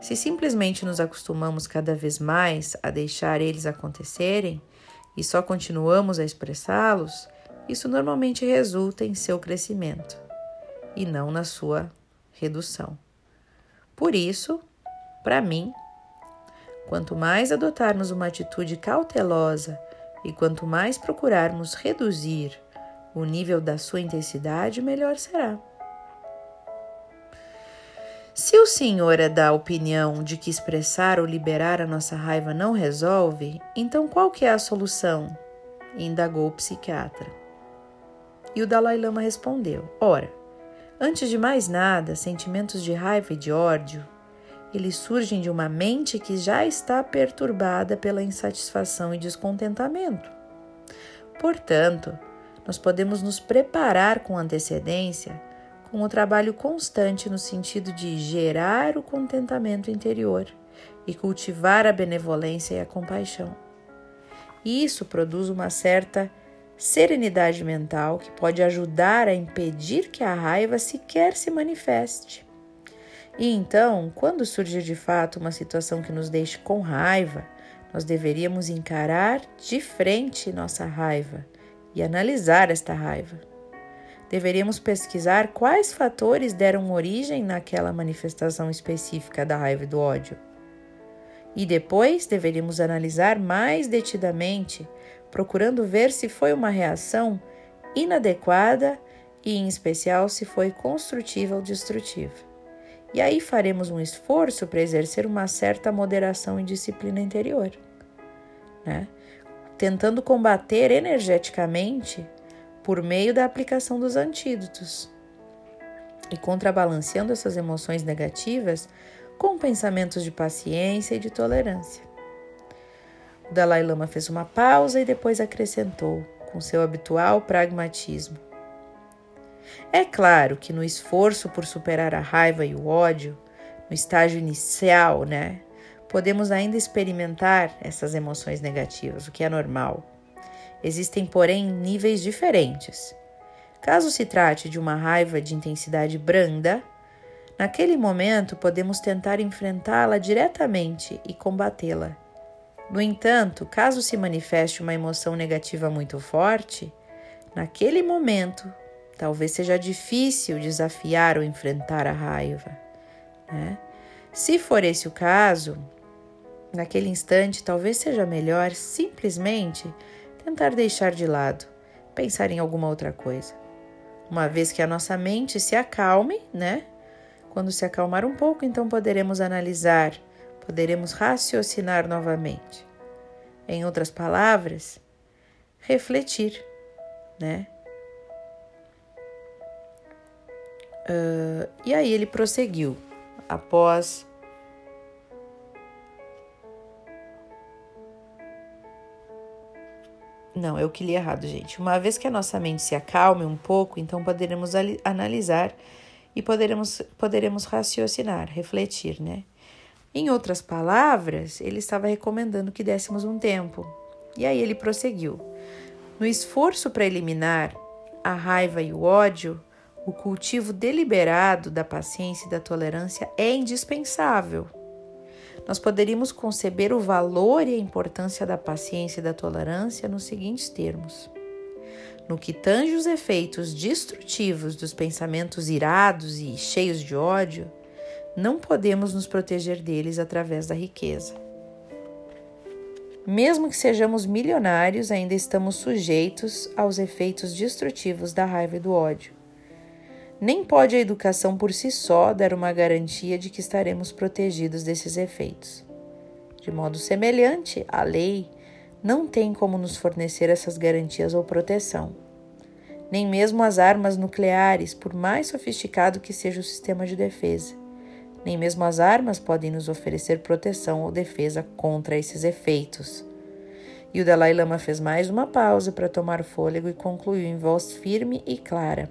Se 0.00 0.14
simplesmente 0.14 0.84
nos 0.84 1.00
acostumamos 1.00 1.66
cada 1.66 1.96
vez 1.96 2.20
mais 2.20 2.76
a 2.84 2.88
deixar 2.88 3.40
eles 3.40 3.66
acontecerem 3.66 4.62
e 5.16 5.24
só 5.24 5.42
continuamos 5.42 6.20
a 6.20 6.24
expressá-los, 6.24 7.28
isso 7.68 7.88
normalmente 7.88 8.46
resulta 8.46 9.04
em 9.04 9.12
seu 9.12 9.40
crescimento 9.40 10.16
e 10.94 11.04
não 11.04 11.32
na 11.32 11.42
sua 11.42 11.90
redução. 12.30 12.96
Por 13.96 14.14
isso, 14.14 14.60
para 15.24 15.40
mim, 15.40 15.72
quanto 16.88 17.16
mais 17.16 17.50
adotarmos 17.50 18.10
uma 18.10 18.26
atitude 18.26 18.76
cautelosa 18.76 19.78
e 20.24 20.32
quanto 20.32 20.66
mais 20.66 20.98
procurarmos 20.98 21.74
reduzir 21.74 22.60
o 23.14 23.24
nível 23.24 23.60
da 23.60 23.78
sua 23.78 24.00
intensidade, 24.00 24.82
melhor 24.82 25.16
será. 25.16 25.58
Se 28.34 28.58
o 28.58 28.66
senhor 28.66 29.20
é 29.20 29.28
da 29.28 29.52
opinião 29.52 30.24
de 30.24 30.36
que 30.36 30.50
expressar 30.50 31.20
ou 31.20 31.26
liberar 31.26 31.80
a 31.80 31.86
nossa 31.86 32.16
raiva 32.16 32.52
não 32.52 32.72
resolve, 32.72 33.60
então 33.76 34.08
qual 34.08 34.30
que 34.30 34.44
é 34.44 34.50
a 34.50 34.58
solução? 34.58 35.36
indagou 35.96 36.48
o 36.48 36.50
psiquiatra. 36.50 37.26
E 38.54 38.62
o 38.62 38.66
Dalai 38.66 38.96
Lama 38.96 39.20
respondeu: 39.20 39.88
Ora, 40.00 40.28
antes 41.00 41.28
de 41.28 41.38
mais 41.38 41.68
nada, 41.68 42.16
sentimentos 42.16 42.82
de 42.82 42.92
raiva 42.92 43.32
e 43.32 43.36
de 43.36 43.52
ódio, 43.52 44.04
eles 44.76 44.96
surgem 44.96 45.40
de 45.40 45.48
uma 45.48 45.68
mente 45.68 46.18
que 46.18 46.36
já 46.36 46.66
está 46.66 47.02
perturbada 47.02 47.96
pela 47.96 48.22
insatisfação 48.22 49.14
e 49.14 49.18
descontentamento. 49.18 50.28
Portanto, 51.40 52.18
nós 52.66 52.78
podemos 52.78 53.22
nos 53.22 53.38
preparar 53.38 54.20
com 54.20 54.36
antecedência 54.36 55.40
com 55.90 56.02
o 56.02 56.08
trabalho 56.08 56.52
constante 56.52 57.30
no 57.30 57.38
sentido 57.38 57.92
de 57.92 58.18
gerar 58.18 58.98
o 58.98 59.02
contentamento 59.02 59.90
interior 59.90 60.46
e 61.06 61.14
cultivar 61.14 61.86
a 61.86 61.92
benevolência 61.92 62.74
e 62.74 62.80
a 62.80 62.86
compaixão. 62.86 63.54
Isso 64.64 65.04
produz 65.04 65.48
uma 65.48 65.70
certa 65.70 66.28
serenidade 66.76 67.62
mental 67.62 68.18
que 68.18 68.30
pode 68.32 68.62
ajudar 68.62 69.28
a 69.28 69.34
impedir 69.34 70.08
que 70.10 70.24
a 70.24 70.34
raiva 70.34 70.78
sequer 70.78 71.36
se 71.36 71.50
manifeste. 71.50 72.43
E 73.38 73.52
então, 73.52 74.12
quando 74.14 74.44
surgir 74.44 74.82
de 74.82 74.94
fato 74.94 75.40
uma 75.40 75.50
situação 75.50 76.02
que 76.02 76.12
nos 76.12 76.30
deixe 76.30 76.58
com 76.58 76.80
raiva, 76.80 77.44
nós 77.92 78.04
deveríamos 78.04 78.68
encarar 78.68 79.40
de 79.58 79.80
frente 79.80 80.52
nossa 80.52 80.84
raiva 80.84 81.44
e 81.94 82.02
analisar 82.02 82.70
esta 82.70 82.92
raiva 82.92 83.54
deveríamos 84.34 84.80
pesquisar 84.80 85.52
quais 85.52 85.92
fatores 85.92 86.52
deram 86.52 86.90
origem 86.90 87.40
naquela 87.44 87.92
manifestação 87.92 88.68
específica 88.68 89.46
da 89.46 89.56
raiva 89.56 89.84
e 89.84 89.86
do 89.86 90.00
ódio. 90.00 90.36
E 91.54 91.64
depois 91.64 92.26
deveríamos 92.26 92.80
analisar 92.80 93.38
mais 93.38 93.86
detidamente, 93.86 94.88
procurando 95.30 95.84
ver 95.84 96.10
se 96.10 96.28
foi 96.28 96.52
uma 96.52 96.68
reação 96.68 97.40
inadequada 97.94 98.98
e, 99.44 99.54
em 99.54 99.68
especial, 99.68 100.28
se 100.28 100.44
foi 100.44 100.72
construtiva 100.72 101.54
ou 101.54 101.62
destrutiva. 101.62 102.53
E 103.14 103.20
aí 103.20 103.40
faremos 103.40 103.90
um 103.90 104.00
esforço 104.00 104.66
para 104.66 104.80
exercer 104.80 105.24
uma 105.24 105.46
certa 105.46 105.92
moderação 105.92 106.58
e 106.58 106.64
disciplina 106.64 107.20
interior, 107.20 107.70
né? 108.84 109.06
tentando 109.78 110.20
combater 110.20 110.90
energeticamente 110.90 112.26
por 112.82 113.00
meio 113.00 113.32
da 113.32 113.44
aplicação 113.44 114.00
dos 114.00 114.16
antídotos 114.16 115.08
e 116.28 116.36
contrabalanceando 116.36 117.32
essas 117.32 117.56
emoções 117.56 118.02
negativas 118.02 118.88
com 119.38 119.56
pensamentos 119.58 120.24
de 120.24 120.32
paciência 120.32 121.14
e 121.14 121.20
de 121.20 121.30
tolerância. 121.30 122.02
O 123.48 123.54
Dalai 123.54 123.84
Lama 123.84 124.08
fez 124.08 124.28
uma 124.28 124.44
pausa 124.44 125.00
e 125.00 125.04
depois 125.04 125.40
acrescentou, 125.40 126.26
com 126.50 126.60
seu 126.60 126.82
habitual 126.82 127.42
pragmatismo: 127.42 128.36
É 129.92 130.04
claro 130.04 130.56
que 130.56 130.72
no 130.72 130.82
esforço 130.82 131.48
por 131.48 131.64
superar 131.64 132.14
a 132.14 132.20
raiva 132.20 132.64
e 132.64 132.74
o 132.74 132.86
ódio, 132.86 133.38
no 133.88 133.94
estágio 133.94 134.38
inicial, 134.38 135.24
né, 135.24 135.60
podemos 136.08 136.50
ainda 136.50 136.76
experimentar 136.76 137.76
essas 137.80 138.14
emoções 138.14 138.60
negativas, 138.60 139.26
o 139.26 139.32
que 139.32 139.44
é 139.44 139.48
normal. 139.48 140.04
Existem, 140.82 141.26
porém, 141.26 141.66
níveis 141.70 142.22
diferentes. 142.22 143.14
Caso 143.80 144.10
se 144.10 144.24
trate 144.24 144.68
de 144.68 144.78
uma 144.78 144.94
raiva 144.94 145.40
de 145.40 145.54
intensidade 145.54 146.18
branda, 146.18 146.82
naquele 147.58 147.96
momento 147.96 148.56
podemos 148.56 149.00
tentar 149.00 149.40
enfrentá-la 149.40 150.18
diretamente 150.18 151.20
e 151.26 151.34
combatê-la. 151.34 152.16
No 152.90 153.00
entanto, 153.00 153.66
caso 153.66 154.02
se 154.02 154.16
manifeste 154.16 154.82
uma 154.82 154.94
emoção 154.94 155.34
negativa 155.34 155.88
muito 155.88 156.20
forte, 156.20 156.92
naquele 157.54 158.02
momento 158.02 158.72
talvez 159.16 159.52
seja 159.52 159.78
difícil 159.78 160.58
desafiar 160.58 161.38
ou 161.38 161.44
enfrentar 161.44 162.06
a 162.06 162.12
raiva. 162.12 162.70
Né? 163.50 163.78
Se 164.32 164.58
for 164.58 164.82
esse 164.82 165.06
o 165.06 165.10
caso, 165.10 165.78
naquele 166.72 167.08
instante 167.08 167.62
talvez 167.62 167.98
seja 167.98 168.26
melhor 168.26 168.72
simplesmente 168.72 169.92
tentar 170.44 170.70
deixar 170.70 171.12
de 171.12 171.26
lado, 171.26 171.66
pensar 172.14 172.50
em 172.50 172.58
alguma 172.58 172.88
outra 172.88 173.12
coisa. 173.12 173.54
Uma 174.30 174.48
vez 174.48 174.72
que 174.72 174.82
a 174.82 174.86
nossa 174.86 175.16
mente 175.16 175.60
se 175.60 175.76
acalme, 175.76 176.40
né? 176.52 176.84
Quando 177.50 177.70
se 177.70 177.84
acalmar 177.84 178.24
um 178.24 178.34
pouco, 178.34 178.64
então 178.64 178.88
poderemos 178.88 179.40
analisar, 179.40 180.12
poderemos 180.66 181.12
raciocinar 181.12 182.08
novamente. 182.08 182.86
Em 183.68 183.84
outras 183.84 184.10
palavras, 184.10 184.98
refletir, 185.78 186.64
né? 187.38 187.66
Uh, 191.08 191.68
e 191.84 191.92
aí 191.92 192.12
ele 192.12 192.26
prosseguiu 192.26 192.96
após 193.48 194.26
Não, 200.54 200.78
eu 200.78 200.88
que 200.88 201.02
li 201.02 201.14
errado, 201.16 201.48
gente. 201.48 201.80
Uma 201.80 201.98
vez 201.98 202.16
que 202.16 202.28
a 202.28 202.30
nossa 202.30 202.60
mente 202.60 202.80
se 202.80 202.94
acalme 202.94 203.44
um 203.44 203.56
pouco, 203.56 203.98
então 203.98 204.22
poderemos 204.22 204.72
analisar 205.02 205.74
e 206.34 206.40
poderemos, 206.40 207.02
poderemos 207.18 207.64
raciocinar, 207.64 208.48
refletir, 208.48 209.20
né? 209.20 209.42
Em 210.14 210.30
outras 210.30 210.62
palavras, 210.62 211.60
ele 211.60 211.80
estava 211.80 212.06
recomendando 212.06 212.70
que 212.70 212.84
dessemos 212.84 213.24
um 213.24 213.36
tempo. 213.36 213.84
E 214.36 214.46
aí 214.46 214.60
ele 214.60 214.76
prosseguiu. 214.76 215.40
No 216.20 216.26
esforço 216.26 216.88
para 216.88 217.04
eliminar 217.04 217.74
a 218.22 218.32
raiva 218.32 218.80
e 218.80 218.92
o 218.92 219.02
ódio, 219.02 219.60
o 220.06 220.12
cultivo 220.12 220.72
deliberado 220.72 221.70
da 221.70 221.84
paciência 221.84 222.46
e 222.46 222.50
da 222.50 222.60
tolerância 222.60 223.30
é 223.36 223.54
indispensável 223.54 224.68
nós 225.66 225.78
poderíamos 225.78 226.30
conceber 226.30 226.92
o 226.92 227.00
valor 227.00 227.66
e 227.66 227.74
a 227.74 227.78
importância 227.78 228.46
da 228.46 228.58
paciência 228.58 229.20
e 229.20 229.22
da 229.22 229.32
tolerância 229.32 230.08
nos 230.08 230.24
seguintes 230.24 230.68
termos. 230.68 231.30
No 232.28 232.38
que 232.38 232.52
tange 232.52 232.94
os 232.94 233.06
efeitos 233.06 233.74
destrutivos 233.74 234.76
dos 234.76 234.92
pensamentos 234.92 235.68
irados 235.68 236.38
e 236.38 236.56
cheios 236.56 237.00
de 237.00 237.14
ódio, 237.14 237.70
não 238.36 238.58
podemos 238.58 239.14
nos 239.14 239.26
proteger 239.26 239.80
deles 239.80 240.18
através 240.18 240.66
da 240.66 240.74
riqueza. 240.74 241.34
Mesmo 243.26 243.70
que 243.70 243.76
sejamos 243.76 244.26
milionários, 244.26 245.10
ainda 245.10 245.32
estamos 245.32 245.76
sujeitos 245.76 246.68
aos 246.76 246.98
efeitos 246.98 247.54
destrutivos 247.54 248.34
da 248.34 248.44
raiva 248.44 248.76
e 248.76 248.80
do 248.80 248.92
ódio. 248.92 249.43
Nem 250.40 250.64
pode 250.64 250.96
a 250.96 251.00
educação 251.00 251.56
por 251.56 251.72
si 251.72 251.90
só 251.90 252.32
dar 252.32 252.52
uma 252.52 252.72
garantia 252.72 253.38
de 253.38 253.48
que 253.50 253.60
estaremos 253.60 254.10
protegidos 254.10 254.82
desses 254.82 255.16
efeitos. 255.16 255.84
De 256.60 256.70
modo 256.70 256.98
semelhante, 256.98 257.84
a 257.86 258.02
lei 258.02 258.48
não 259.02 259.26
tem 259.26 259.52
como 259.52 259.78
nos 259.78 259.96
fornecer 259.96 260.48
essas 260.50 260.76
garantias 260.76 261.34
ou 261.34 261.44
proteção. 261.44 262.16
Nem 263.10 263.26
mesmo 263.26 263.62
as 263.62 263.78
armas 263.78 264.16
nucleares, 264.16 264.92
por 264.92 265.14
mais 265.14 265.48
sofisticado 265.48 266.20
que 266.20 266.32
seja 266.32 266.60
o 266.60 266.64
sistema 266.64 267.06
de 267.06 267.14
defesa. 267.14 267.74
Nem 268.44 268.58
mesmo 268.58 268.82
as 268.82 268.98
armas 268.98 269.38
podem 269.38 269.70
nos 269.70 269.88
oferecer 269.88 270.40
proteção 270.40 271.02
ou 271.02 271.12
defesa 271.12 271.64
contra 271.76 272.16
esses 272.16 272.44
efeitos. 272.44 273.24
E 274.12 274.20
o 274.20 274.24
Dalai 274.24 274.52
Lama 274.52 274.78
fez 274.78 275.00
mais 275.00 275.30
uma 275.30 275.46
pausa 275.46 275.92
para 275.92 276.08
tomar 276.08 276.42
fôlego 276.42 276.88
e 276.88 276.92
concluiu 276.92 277.46
em 277.46 277.56
voz 277.56 277.92
firme 277.92 278.42
e 278.46 278.56
clara. 278.56 279.10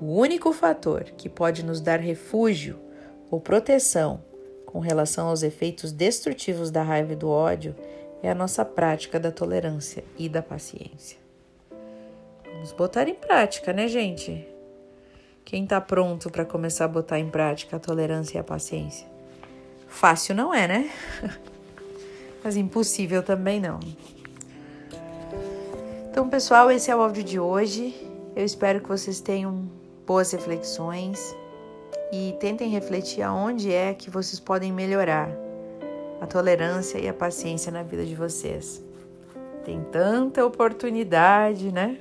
O 0.00 0.16
único 0.16 0.52
fator 0.52 1.04
que 1.16 1.28
pode 1.28 1.64
nos 1.64 1.80
dar 1.80 1.98
refúgio 1.98 2.78
ou 3.30 3.40
proteção 3.40 4.22
com 4.64 4.78
relação 4.78 5.28
aos 5.28 5.42
efeitos 5.42 5.90
destrutivos 5.90 6.70
da 6.70 6.82
raiva 6.82 7.14
e 7.14 7.16
do 7.16 7.28
ódio 7.28 7.74
é 8.22 8.30
a 8.30 8.34
nossa 8.34 8.64
prática 8.64 9.18
da 9.18 9.32
tolerância 9.32 10.04
e 10.16 10.28
da 10.28 10.40
paciência. 10.40 11.18
Vamos 12.44 12.72
botar 12.72 13.08
em 13.08 13.14
prática, 13.14 13.72
né, 13.72 13.88
gente? 13.88 14.46
Quem 15.44 15.64
está 15.64 15.80
pronto 15.80 16.30
para 16.30 16.44
começar 16.44 16.84
a 16.84 16.88
botar 16.88 17.18
em 17.18 17.28
prática 17.28 17.76
a 17.76 17.80
tolerância 17.80 18.36
e 18.36 18.40
a 18.40 18.44
paciência? 18.44 19.06
Fácil 19.88 20.34
não 20.34 20.54
é, 20.54 20.68
né? 20.68 20.90
Mas 22.44 22.56
impossível 22.56 23.22
também 23.22 23.60
não. 23.60 23.80
Então, 26.10 26.28
pessoal, 26.28 26.70
esse 26.70 26.90
é 26.90 26.94
o 26.94 27.00
áudio 27.00 27.24
de 27.24 27.40
hoje. 27.40 27.94
Eu 28.36 28.44
espero 28.44 28.80
que 28.80 28.88
vocês 28.88 29.20
tenham 29.20 29.77
boas 30.08 30.32
reflexões 30.32 31.36
e 32.10 32.34
tentem 32.40 32.70
refletir 32.70 33.20
aonde 33.20 33.70
é 33.70 33.92
que 33.92 34.08
vocês 34.08 34.40
podem 34.40 34.72
melhorar 34.72 35.28
a 36.18 36.26
tolerância 36.26 36.98
e 36.98 37.06
a 37.06 37.12
paciência 37.12 37.70
na 37.70 37.82
vida 37.82 38.06
de 38.06 38.14
vocês. 38.14 38.82
Tem 39.66 39.84
tanta 39.92 40.44
oportunidade, 40.46 41.70
né? 41.70 41.98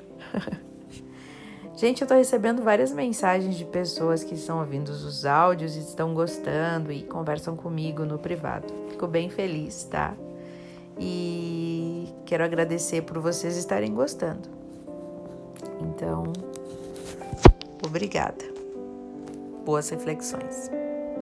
Gente, 1.76 2.02
eu 2.02 2.08
tô 2.08 2.16
recebendo 2.16 2.64
várias 2.64 2.94
mensagens 2.94 3.56
de 3.56 3.66
pessoas 3.66 4.24
que 4.24 4.36
estão 4.36 4.60
ouvindo 4.60 4.88
os 4.88 5.26
áudios 5.26 5.76
e 5.76 5.80
estão 5.80 6.14
gostando 6.14 6.94
e 6.94 7.04
conversam 7.04 7.58
comigo 7.58 8.06
no 8.06 8.18
privado. 8.18 8.74
Fico 8.90 9.06
bem 9.06 9.30
feliz, 9.30 9.84
tá? 9.84 10.16
E 10.98 12.08
quero 12.26 12.46
agradecer 12.46 13.02
por 13.02 13.20
vocês 13.20 13.58
estarem 13.58 13.94
gostando. 13.94 14.50
Então, 15.82 16.24
Obrigada. 17.84 18.46
Boas 19.66 19.90
reflexões. 19.90 20.70